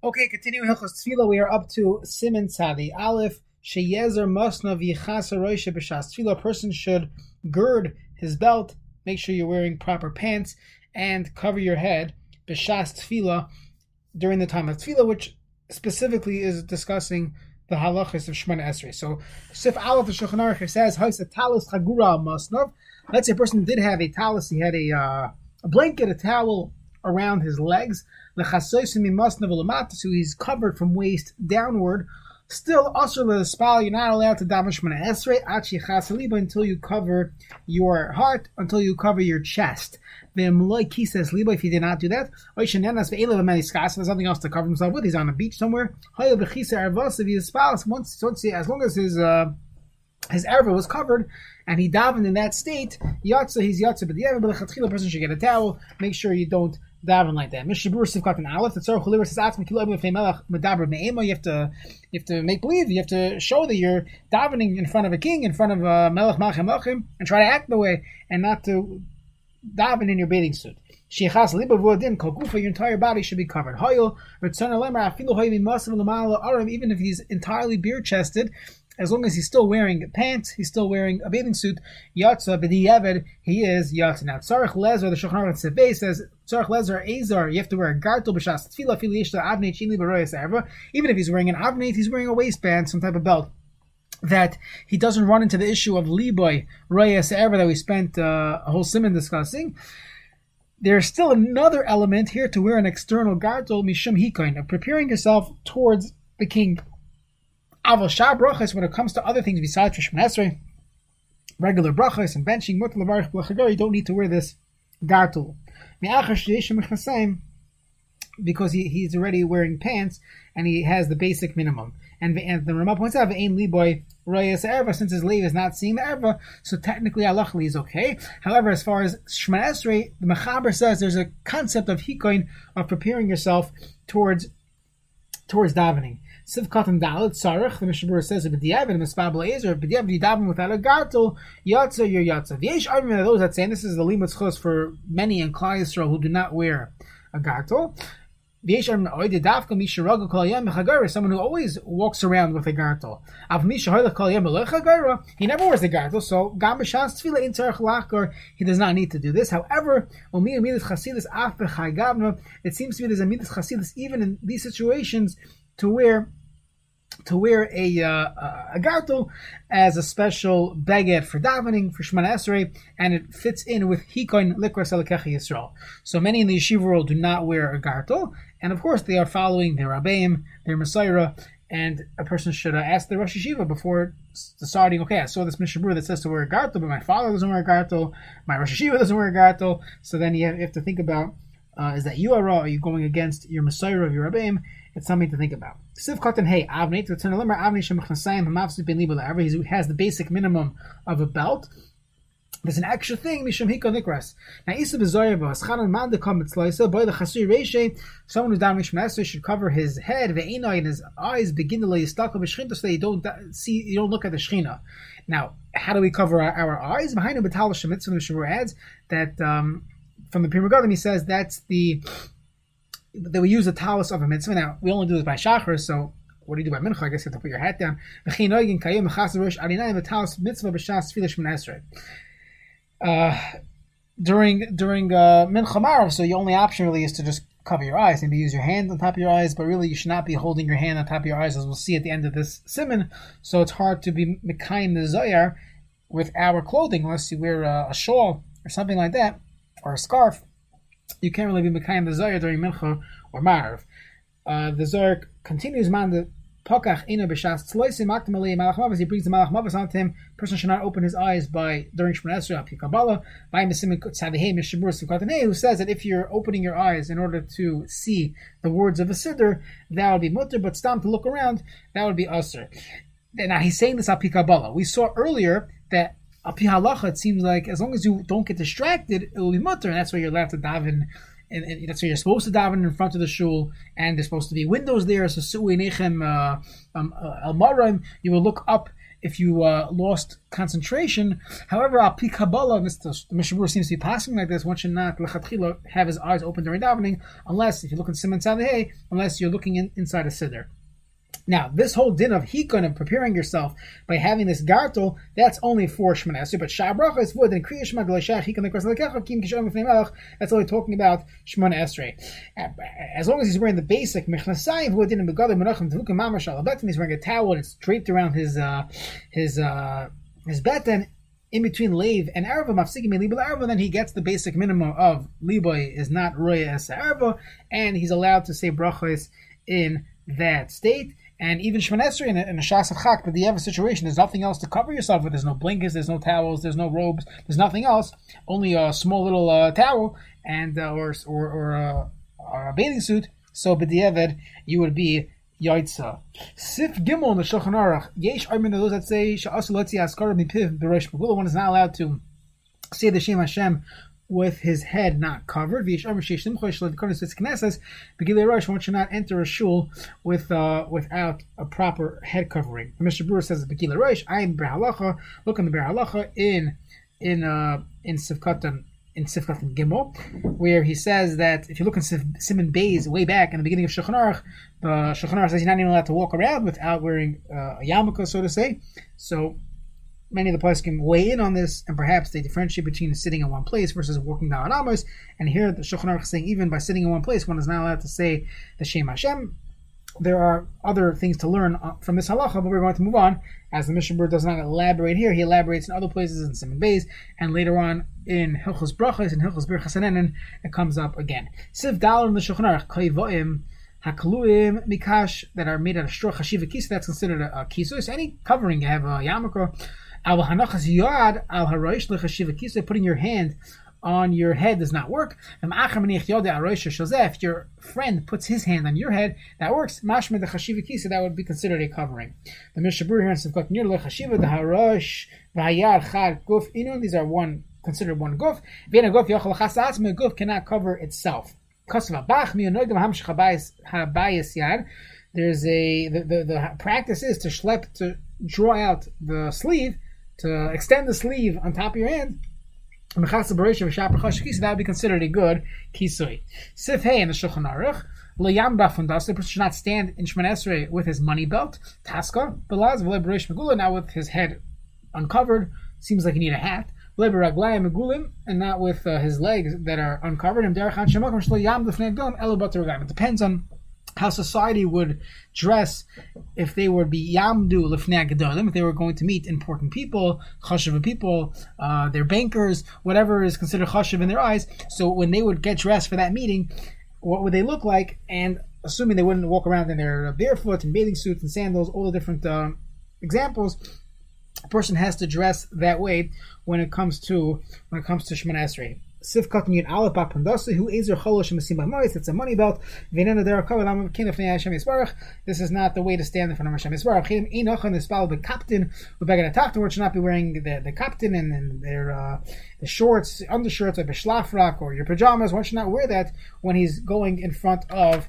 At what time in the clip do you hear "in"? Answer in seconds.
52.26-52.34, 64.78-64.86, 65.44-65.52, 70.10-70.18, 145.42-145.52, 157.42-157.52, 164.22-164.38, 173.62-173.88, 176.40-176.46, 267.08-267.18, 282.84-282.92, 298.08-298.14, 299.76-299.90, 321.50-321.62, 329.66-330.04, 332.26-332.36, 347.32-347.36, 366.36-366.76, 367.20-367.42, 368.04-368.16, 369.18-369.24, 371.96-372.02, 373.52-373.58, 381.30-381.40, 383.40-383.50, 387.02-387.10, 395.88-395.94, 396.42-396.54, 398.26-398.56, 402.28-402.34, 423.30-423.36, 447.20-447.28, 450.16-450.26, 474.20-474.28, 479.90-479.96, 496.50-496.56, 507.40-507.52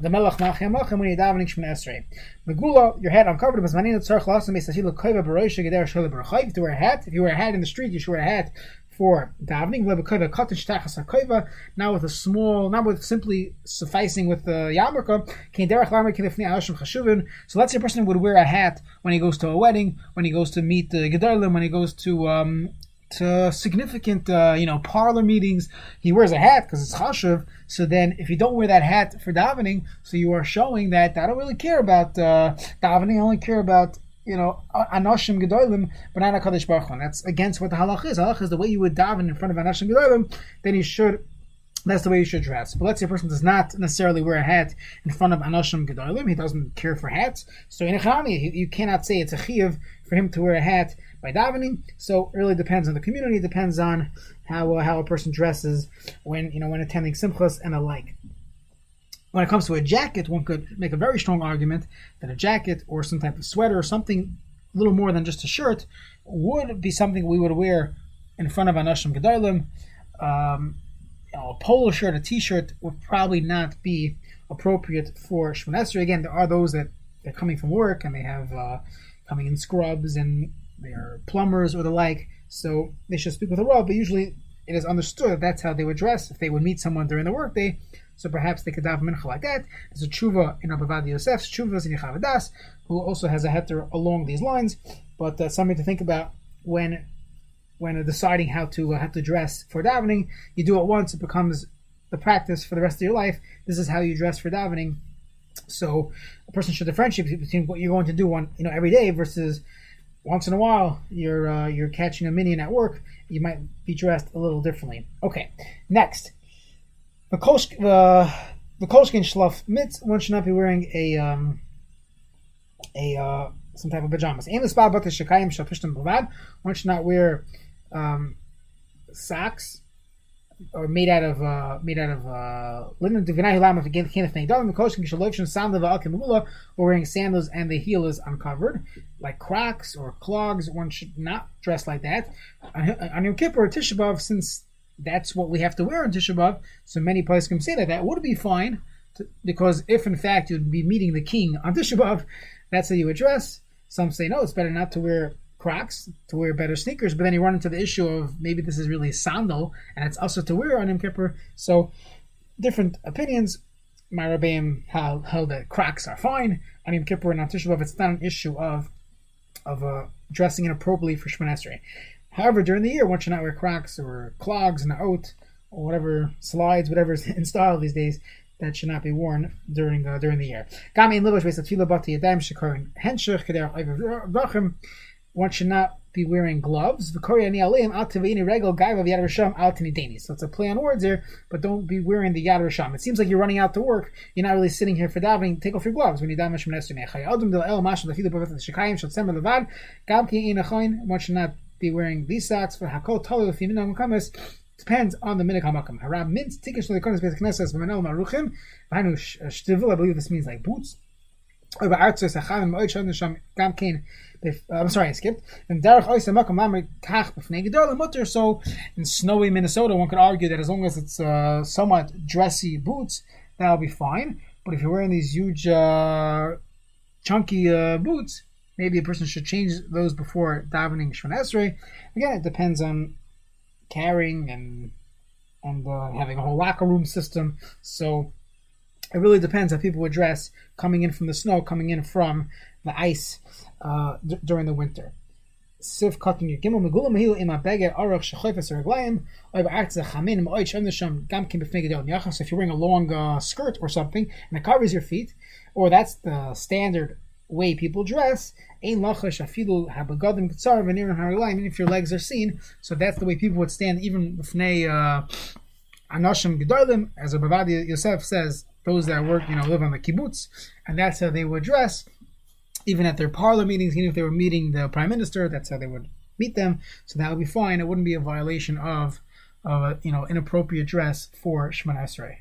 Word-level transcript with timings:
the 0.00 0.08
Melech 0.08 0.34
Malchem 0.34 0.74
Malchem 0.74 0.98
when 0.98 1.08
you're 1.08 1.18
davening 1.18 1.46
Shemon 1.46 1.70
Esrei. 1.72 2.04
Megula, 2.46 3.00
your 3.02 3.12
head 3.12 3.26
uncovered. 3.26 3.62
But 3.62 3.70
Manina 3.72 3.98
Tzarch 3.98 4.24
Lasam 4.24 4.56
Esachila 4.56 4.94
Koiva 4.94 5.24
Baroisha 5.24 5.64
Geder 5.64 5.84
Shola 5.84 6.10
Barachayv. 6.10 6.48
If 6.48 6.56
you 6.56 6.62
wear 6.62 6.72
a 6.72 6.76
hat, 6.76 7.04
if 7.06 7.12
you 7.12 7.22
wear 7.22 7.32
a 7.32 7.36
hat 7.36 7.54
in 7.54 7.60
the 7.60 7.66
street, 7.66 7.92
you 7.92 7.98
should 7.98 8.10
wear 8.10 8.20
a 8.20 8.24
hat 8.24 8.52
for 8.92 9.34
davening. 9.44 9.84
Now 11.76 11.92
with 11.92 12.04
a 12.04 12.08
small, 12.08 12.70
not 12.70 12.84
with 12.84 13.02
simply 13.02 13.54
sufficing 13.64 14.26
with 14.26 14.44
the 14.44 14.72
yarmulke. 14.76 15.28
So 17.46 17.58
let's 17.58 17.72
say 17.72 17.78
a 17.78 17.80
person 17.80 18.06
would 18.06 18.16
wear 18.16 18.34
a 18.34 18.44
hat 18.44 18.80
when 19.02 19.12
he 19.12 19.20
goes 19.20 19.38
to 19.38 19.48
a 19.48 19.56
wedding, 19.56 19.98
when 20.14 20.24
he 20.24 20.30
goes 20.30 20.50
to 20.52 20.62
meet 20.62 20.90
the 20.90 21.10
gedalim, 21.10 21.52
when 21.52 21.62
he 21.62 21.68
goes 21.68 21.92
to 21.94 22.28
um, 22.28 22.70
to 23.12 23.52
significant, 23.52 24.28
uh, 24.28 24.54
you 24.56 24.66
know, 24.66 24.78
parlor 24.78 25.22
meetings. 25.22 25.68
He 26.00 26.12
wears 26.12 26.32
a 26.32 26.38
hat 26.38 26.64
because 26.64 26.82
it's 26.82 26.94
chashuv. 26.94 27.46
So 27.66 27.86
then, 27.86 28.16
if 28.18 28.28
you 28.30 28.36
don't 28.36 28.54
wear 28.54 28.66
that 28.68 28.82
hat 28.82 29.20
for 29.22 29.32
davening, 29.32 29.84
so 30.02 30.16
you 30.16 30.32
are 30.32 30.44
showing 30.44 30.90
that 30.90 31.16
I 31.16 31.26
don't 31.26 31.38
really 31.38 31.54
care 31.54 31.78
about 31.78 32.18
uh, 32.18 32.54
davening. 32.82 33.16
I 33.16 33.20
only 33.20 33.38
care 33.38 33.60
about 33.60 33.98
you 34.24 34.36
know, 34.36 34.62
Anoshim 34.74 35.42
Gedolim, 35.42 35.90
Banana 36.14 36.40
Kadosh 36.40 36.66
Baruch 36.66 36.88
Hu. 36.88 36.98
That's 36.98 37.24
against 37.24 37.60
what 37.60 37.70
the 37.70 37.76
halach 37.76 38.04
is. 38.04 38.18
Halach 38.18 38.40
is 38.42 38.50
the 38.50 38.56
way 38.56 38.68
you 38.68 38.80
would 38.80 38.94
daven 38.94 39.28
in 39.28 39.34
front 39.34 39.56
of 39.56 39.64
Anoshim 39.64 39.88
Gedolim, 39.88 40.32
then 40.62 40.74
you 40.74 40.82
should, 40.82 41.24
that's 41.84 42.04
the 42.04 42.10
way 42.10 42.20
you 42.20 42.24
should 42.24 42.42
dress. 42.42 42.74
But 42.74 42.84
let's 42.84 43.00
say 43.00 43.06
a 43.06 43.08
person 43.08 43.28
does 43.28 43.42
not 43.42 43.76
necessarily 43.78 44.22
wear 44.22 44.36
a 44.36 44.42
hat 44.42 44.74
in 45.04 45.12
front 45.12 45.32
of 45.32 45.40
Anoshim 45.40 45.88
Gedolim, 45.88 46.28
he 46.28 46.34
doesn't 46.34 46.76
care 46.76 46.94
for 46.94 47.08
hats. 47.08 47.46
So 47.68 47.84
in 47.84 47.94
a 47.94 47.98
Chani, 47.98 48.54
you 48.54 48.68
cannot 48.68 49.04
say 49.04 49.18
it's 49.18 49.32
a 49.32 49.38
chiv 49.38 49.78
for 50.08 50.14
him 50.14 50.28
to 50.30 50.42
wear 50.42 50.54
a 50.54 50.60
hat 50.60 50.94
by 51.20 51.32
davening. 51.32 51.78
So 51.96 52.30
it 52.32 52.38
really 52.38 52.54
depends 52.54 52.86
on 52.86 52.94
the 52.94 53.00
community, 53.00 53.36
it 53.36 53.42
depends 53.42 53.78
on 53.78 54.12
how, 54.44 54.74
uh, 54.74 54.82
how 54.82 55.00
a 55.00 55.04
person 55.04 55.32
dresses 55.32 55.88
when, 56.22 56.52
you 56.52 56.60
know, 56.60 56.68
when 56.68 56.80
attending 56.80 57.14
simchas 57.14 57.58
and 57.62 57.74
the 57.74 57.80
like. 57.80 58.14
When 59.32 59.42
it 59.42 59.50
comes 59.50 59.66
to 59.66 59.74
a 59.74 59.80
jacket, 59.80 60.28
one 60.28 60.44
could 60.44 60.78
make 60.78 60.92
a 60.92 60.96
very 60.96 61.18
strong 61.18 61.42
argument 61.42 61.86
that 62.20 62.30
a 62.30 62.36
jacket 62.36 62.84
or 62.86 63.02
some 63.02 63.18
type 63.18 63.36
of 63.36 63.44
sweater 63.44 63.78
or 63.78 63.82
something 63.82 64.36
a 64.74 64.78
little 64.78 64.92
more 64.92 65.10
than 65.10 65.24
just 65.24 65.42
a 65.42 65.46
shirt 65.46 65.86
would 66.24 66.80
be 66.80 66.90
something 66.90 67.26
we 67.26 67.38
would 67.38 67.52
wear 67.52 67.94
in 68.38 68.48
front 68.48 68.68
of 68.68 68.76
Anashim 68.76 69.14
Gedalim. 69.14 69.66
Um, 70.20 70.76
you 71.32 71.38
know, 71.38 71.50
a 71.50 71.64
polo 71.64 71.90
shirt, 71.90 72.14
a 72.14 72.20
t-shirt 72.20 72.74
would 72.80 73.00
probably 73.00 73.40
not 73.40 73.82
be 73.82 74.16
appropriate 74.50 75.18
for 75.18 75.52
Shemon 75.54 76.00
Again, 76.00 76.22
there 76.22 76.32
are 76.32 76.46
those 76.46 76.72
that 76.72 76.88
they're 77.24 77.32
coming 77.32 77.56
from 77.56 77.70
work 77.70 78.04
and 78.04 78.14
they 78.14 78.22
have 78.22 78.52
uh, 78.52 78.78
coming 79.28 79.46
in 79.46 79.56
scrubs 79.56 80.16
and 80.16 80.52
they're 80.78 81.20
plumbers 81.26 81.74
or 81.74 81.82
the 81.82 81.90
like. 81.90 82.28
So 82.48 82.94
they 83.08 83.16
should 83.16 83.32
speak 83.32 83.48
with 83.48 83.58
a 83.58 83.64
Rav, 83.64 83.86
but 83.86 83.96
usually 83.96 84.34
it 84.66 84.74
is 84.74 84.84
understood 84.84 85.30
that 85.30 85.40
that's 85.40 85.62
how 85.62 85.72
they 85.72 85.84
would 85.84 85.96
dress 85.96 86.30
if 86.30 86.38
they 86.38 86.50
would 86.50 86.62
meet 86.62 86.80
someone 86.80 87.06
during 87.06 87.24
the 87.24 87.32
workday. 87.32 87.78
So 88.16 88.28
perhaps 88.28 88.62
they 88.62 88.70
could 88.70 88.86
have 88.86 89.00
mincha 89.00 89.24
like 89.24 89.42
that. 89.42 89.64
There's 89.90 90.02
a 90.02 90.08
tshuva 90.08 90.58
in 90.62 90.70
Ovadia 90.70 91.08
Yosef's 91.08 91.50
tshuvas 91.50 91.86
in 91.86 91.96
Yechaveh 91.96 92.20
Daas, 92.20 92.50
who 92.86 93.00
also 93.00 93.26
has 93.26 93.44
a 93.44 93.48
heter 93.48 93.90
along 93.90 94.26
these 94.26 94.40
lines. 94.40 94.76
But 95.18 95.40
uh, 95.40 95.48
something 95.48 95.76
to 95.76 95.82
think 95.82 96.00
about 96.00 96.32
when 96.62 97.06
when 97.78 98.04
deciding 98.04 98.48
how 98.48 98.66
to 98.66 98.94
uh, 98.94 98.98
how 99.00 99.08
to 99.08 99.22
dress 99.22 99.64
for 99.64 99.82
davening. 99.82 100.28
You 100.54 100.64
do 100.64 100.78
it 100.78 100.86
once; 100.86 101.14
it 101.14 101.20
becomes 101.20 101.66
the 102.10 102.18
practice 102.18 102.64
for 102.64 102.76
the 102.76 102.80
rest 102.80 102.98
of 102.98 103.02
your 103.02 103.14
life. 103.14 103.40
This 103.66 103.78
is 103.78 103.88
how 103.88 104.00
you 104.00 104.16
dress 104.16 104.38
for 104.38 104.50
davening. 104.50 104.96
So 105.66 106.12
a 106.48 106.52
person 106.52 106.74
should 106.74 106.86
differentiate 106.86 107.40
between 107.40 107.66
what 107.66 107.80
you're 107.80 107.92
going 107.92 108.06
to 108.06 108.12
do 108.12 108.26
one 108.26 108.50
you 108.56 108.64
know 108.64 108.70
every 108.70 108.90
day 108.90 109.10
versus 109.10 109.62
once 110.24 110.46
in 110.46 110.52
a 110.52 110.56
while 110.56 111.00
you're 111.10 111.48
uh, 111.48 111.66
you're 111.66 111.88
catching 111.88 112.26
a 112.26 112.30
minion 112.30 112.60
at 112.60 112.70
work. 112.70 113.02
You 113.28 113.40
might 113.40 113.58
be 113.84 113.94
dressed 113.94 114.28
a 114.34 114.38
little 114.38 114.62
differently. 114.62 115.06
Okay, 115.22 115.50
next 115.88 116.32
the 117.32 117.38
Kolsk, 117.38 117.82
uh, 117.82 118.30
the 118.78 118.86
Schlaf 118.86 119.64
Mitz, 119.66 120.04
one 120.06 120.20
should 120.20 120.32
not 120.32 120.44
be 120.44 120.52
wearing 120.52 120.90
a 120.94 121.16
um, 121.16 121.60
a 122.94 123.16
uh, 123.16 123.50
some 123.74 123.90
type 123.90 124.04
of 124.04 124.10
pajamas. 124.10 124.48
Aim 124.48 124.62
the 124.62 124.68
spot 124.68 124.92
but 124.92 125.02
the 125.02 125.10
Shekayim 125.10 125.50
shall 125.50 125.64
push 125.64 125.80
them 125.80 125.94
One 126.60 126.74
should 126.74 126.86
not 126.86 127.04
wear 127.04 127.44
um, 127.90 128.36
socks 129.12 129.81
or 130.72 130.88
made 130.88 131.08
out 131.08 131.22
of 131.22 131.42
uh, 131.42 131.78
made 131.82 131.98
out 131.98 132.10
of 132.10 132.26
uh, 132.26 132.88
or 136.76 136.86
wearing 136.86 137.04
sandals 137.04 137.48
and 137.48 137.70
the 137.70 137.78
heel 137.78 138.06
is 138.06 138.20
uncovered, 138.26 138.84
like 139.20 139.38
Crocs 139.38 139.96
or 139.96 140.14
clogs. 140.20 140.70
One 140.70 140.90
should 140.90 141.18
not 141.18 141.48
dress 141.62 141.86
like 141.86 142.02
that. 142.02 142.30
On 142.74 143.24
Yom 143.24 143.34
Kippur 143.34 143.66
or 143.66 144.18
since 144.18 144.64
that's 144.98 145.34
what 145.34 145.50
we 145.50 145.60
have 145.60 145.76
to 145.76 145.84
wear 145.84 146.04
on 146.04 146.12
Tisha 146.12 146.34
B'av, 146.34 146.60
so 146.84 147.00
many 147.00 147.22
places 147.22 147.48
can 147.48 147.60
say 147.60 147.74
that 147.74 147.88
that 147.88 148.04
would 148.04 148.22
be 148.22 148.34
fine, 148.34 148.80
to, 149.14 149.26
because 149.44 149.82
if 149.88 150.06
in 150.06 150.16
fact 150.16 150.50
you'd 150.50 150.70
be 150.70 150.82
meeting 150.82 151.12
the 151.12 151.22
king 151.22 151.56
on 151.64 151.74
Tisha 151.74 151.96
B'av, 151.96 152.24
that's 152.70 152.88
how 152.88 152.94
you 152.94 153.06
would 153.06 153.16
dress. 153.16 153.60
Some 153.88 154.10
say 154.10 154.28
no, 154.28 154.40
it's 154.40 154.52
better 154.52 154.70
not 154.70 154.92
to 154.92 155.00
wear 155.00 155.34
Crocs 155.62 156.10
to 156.26 156.36
wear 156.36 156.52
better 156.52 156.74
sneakers, 156.74 157.14
but 157.14 157.22
then 157.22 157.32
you 157.32 157.40
run 157.40 157.54
into 157.54 157.68
the 157.68 157.80
issue 157.80 158.08
of 158.08 158.40
maybe 158.40 158.60
this 158.60 158.78
is 158.78 158.88
really 158.88 159.10
a 159.10 159.12
sandal 159.12 159.72
and 159.94 160.04
it's 160.04 160.16
also 160.16 160.42
to 160.42 160.56
wear 160.56 160.76
on 160.76 160.88
Yom 160.88 160.98
Kippur. 160.98 161.36
So 161.54 161.92
different 162.58 162.98
opinions. 163.04 163.58
My 164.10 164.24
Rabbeim 164.24 164.84
held, 164.88 165.26
held 165.26 165.50
that 165.50 165.68
Crocs 165.68 166.08
are 166.08 166.16
fine 166.16 166.60
on 166.84 166.94
Yom 166.94 167.04
Kippur 167.04 167.30
and 167.30 167.40
on 167.40 167.48
Tisha. 167.48 167.80
It's 167.80 167.96
not 167.96 168.10
an 168.10 168.22
issue 168.22 168.58
of 168.58 168.90
of 169.64 169.84
uh, 169.84 170.06
dressing 170.32 170.64
inappropriately 170.64 171.14
for 171.14 171.28
Shemon 171.28 171.52
Esrei. 171.52 171.78
However, 172.30 172.64
during 172.64 172.82
the 172.82 172.90
year, 172.90 173.06
one 173.06 173.20
should 173.20 173.32
not 173.32 173.42
wear 173.42 173.52
Crocs 173.52 174.00
or 174.00 174.34
clogs 174.40 174.82
and 174.82 174.92
oat 174.92 175.34
or 175.70 175.84
whatever 175.84 176.32
slides, 176.40 176.88
whatever 176.88 177.12
is 177.12 177.24
in 177.38 177.44
style 177.44 177.78
these 177.78 177.94
days. 177.94 178.18
That 178.58 178.76
should 178.76 178.88
not 178.88 179.02
be 179.02 179.12
worn 179.12 179.56
during 179.72 180.06
uh, 180.06 180.18
during 180.18 180.38
the 180.38 180.46
year 180.46 180.66
one 185.32 185.50
should 185.50 185.68
not 185.68 185.98
be 186.12 186.24
wearing 186.24 186.60
gloves. 186.60 187.12
So 187.12 187.20
it's 190.32 190.42
a 190.42 190.48
play 190.48 190.68
on 190.68 190.80
words 190.80 191.04
here, 191.04 191.24
but 191.50 191.60
don't 191.62 191.86
be 191.86 192.00
wearing 192.00 192.32
the 192.34 192.46
Yad 192.46 192.60
Risham. 192.60 192.94
It 192.94 193.00
seems 193.00 193.18
like 193.18 193.28
you're 193.28 193.38
running 193.38 193.58
out 193.58 193.72
to 193.74 193.80
work. 193.80 194.12
You're 194.34 194.46
not 194.46 194.54
really 194.54 194.68
sitting 194.68 194.96
here 194.96 195.08
for 195.08 195.20
davening. 195.20 195.60
Take 195.60 195.74
off 195.74 195.84
your 195.84 195.94
gloves 195.94 196.20
when 196.20 196.28
you 196.30 196.36
daven 196.36 196.52
One 201.06 201.18
should 201.18 201.34
not 201.34 201.54
be 201.78 201.90
wearing 201.90 202.26
these 202.26 202.48
socks 202.48 202.76
for 202.76 202.88
Depends 204.78 205.14
on 205.22 205.38
the 205.38 205.44
minhag 205.44 205.62
hamakam. 205.62 206.02
Harab 206.02 206.28
mint 206.30 206.52
shtivul. 209.46 209.92
I 209.92 209.94
believe 209.94 210.14
this 210.14 210.30
means 210.30 210.46
like 210.46 210.62
boots. 210.62 210.96
Gam 213.56 213.72
kain 213.72 214.04
I'm 214.74 214.88
sorry, 214.88 215.08
I 215.08 215.12
skipped. 215.12 215.42
And 215.68 215.82
Mutter. 217.96 218.24
So 218.24 218.60
in 218.96 219.04
snowy 219.04 219.50
Minnesota, 219.50 219.94
one 219.94 220.08
could 220.08 220.18
argue 220.18 220.48
that 220.48 220.58
as 220.58 220.68
long 220.68 220.84
as 220.84 220.96
it's 220.96 221.20
uh, 221.20 221.62
somewhat 221.62 222.26
dressy 222.26 222.76
boots, 222.76 223.22
that'll 223.58 223.76
be 223.76 223.88
fine. 223.88 224.40
But 224.64 224.74
if 224.74 224.82
you're 224.82 224.90
wearing 224.90 225.10
these 225.10 225.34
huge, 225.34 225.66
uh, 225.66 226.56
chunky 227.22 227.68
uh, 227.68 227.98
boots, 227.98 228.42
maybe 228.78 228.98
a 228.98 229.02
person 229.02 229.26
should 229.26 229.46
change 229.46 229.72
those 229.90 230.14
before 230.14 230.66
davening 230.68 231.12
Shemon 231.12 231.38
Esrei. 231.38 231.76
Again, 232.16 232.32
it 232.32 232.42
depends 232.42 232.80
on 232.80 233.14
carrying 233.88 234.50
and 234.50 234.92
and 235.64 235.86
uh, 235.86 236.10
having 236.18 236.38
a 236.38 236.42
whole 236.42 236.56
locker 236.56 236.84
room 236.84 237.04
system. 237.04 237.56
So 237.82 238.32
it 239.14 239.18
really 239.18 239.38
depends 239.38 239.72
how 239.72 239.78
people 239.78 240.00
would 240.00 240.12
dress 240.12 240.50
coming 240.76 241.02
in 241.02 241.12
from 241.12 241.26
the 241.26 241.34
snow, 241.34 241.60
coming 241.62 241.90
in 241.90 242.02
from 242.02 242.48
the 242.84 242.98
ice 242.98 243.38
uh, 243.80 244.16
d- 244.26 244.38
during 244.44 244.66
the 244.66 244.74
winter. 244.74 245.12
Siv 245.80 246.18
cotton 246.18 246.48
gimel 246.62 246.80
megula 246.80 247.10
mahil 247.10 247.38
im 247.38 247.48
abege 247.48 247.92
arach 247.96 248.22
shechayfes 248.32 248.70
reglayim 248.72 249.22
oiv 249.54 249.68
artz 249.70 250.00
chamin 250.10 250.44
moed 250.44 250.66
shem 250.66 250.84
nesham 250.84 251.26
gam 251.28 251.46
kim 251.46 251.60
b'fnei 251.60 251.90
gedol 251.90 252.06
yachas. 252.06 252.40
If 252.40 252.50
you're 252.50 252.58
wearing 252.58 252.70
a 252.70 252.76
long 252.76 253.12
uh, 253.12 253.40
skirt 253.40 253.78
or 253.80 253.88
something 253.88 254.30
and 254.50 254.58
it 254.58 254.62
covers 254.62 254.92
your 254.92 255.02
feet, 255.02 255.34
or 255.74 255.90
that's 255.90 256.14
the 256.14 256.54
standard 256.54 257.18
way 257.48 257.74
people 257.74 258.04
dress, 258.04 258.54
ein 258.82 259.00
lachash 259.00 259.40
afilu 259.44 259.88
habegadim 259.90 260.52
ktsar 260.52 260.84
v'nirim 260.84 261.18
hariglayim. 261.18 261.66
If 261.66 261.78
your 261.80 261.88
legs 261.88 262.12
are 262.12 262.18
seen, 262.20 262.60
so 262.80 262.94
that's 262.94 263.18
the 263.18 263.24
way 263.24 263.34
people 263.34 263.58
would 263.58 263.72
stand 263.72 264.00
even 264.00 264.36
b'fnei 264.36 264.88
uh, 264.88 265.26
anashim 266.12 266.62
gedolim, 266.62 267.10
as 267.18 267.34
Ovadia 267.34 267.84
Yosef 267.86 268.24
says. 268.24 268.66
Those 268.84 269.06
that 269.06 269.24
work, 269.24 269.48
you 269.48 269.56
know, 269.56 269.64
live 269.64 269.82
on 269.82 269.92
the 269.92 269.98
kibbutz, 269.98 270.48
and 270.86 270.98
that's 270.98 271.20
how 271.20 271.30
they 271.30 271.44
would 271.44 271.62
dress 271.62 272.04
even 272.86 273.06
at 273.06 273.16
their 273.16 273.28
parlor 273.28 273.64
meetings, 273.64 273.96
even 273.96 274.08
if 274.08 274.14
they 274.14 274.22
were 274.22 274.30
meeting 274.30 274.72
the 274.72 274.88
prime 274.88 275.10
minister, 275.10 275.48
that's 275.48 275.70
how 275.70 275.78
they 275.78 275.86
would 275.86 276.08
meet 276.38 276.54
them. 276.54 276.80
So 277.06 277.18
that 277.18 277.30
would 277.30 277.38
be 277.38 277.44
fine. 277.44 277.80
It 277.80 277.86
wouldn't 277.86 278.04
be 278.04 278.14
a 278.14 278.20
violation 278.20 278.78
of, 278.78 279.20
of 279.64 280.04
you 280.04 280.12
know, 280.12 280.26
inappropriate 280.26 280.86
dress 280.86 281.28
for 281.40 281.70
Shemon 281.70 281.96
Esrei. 281.96 282.38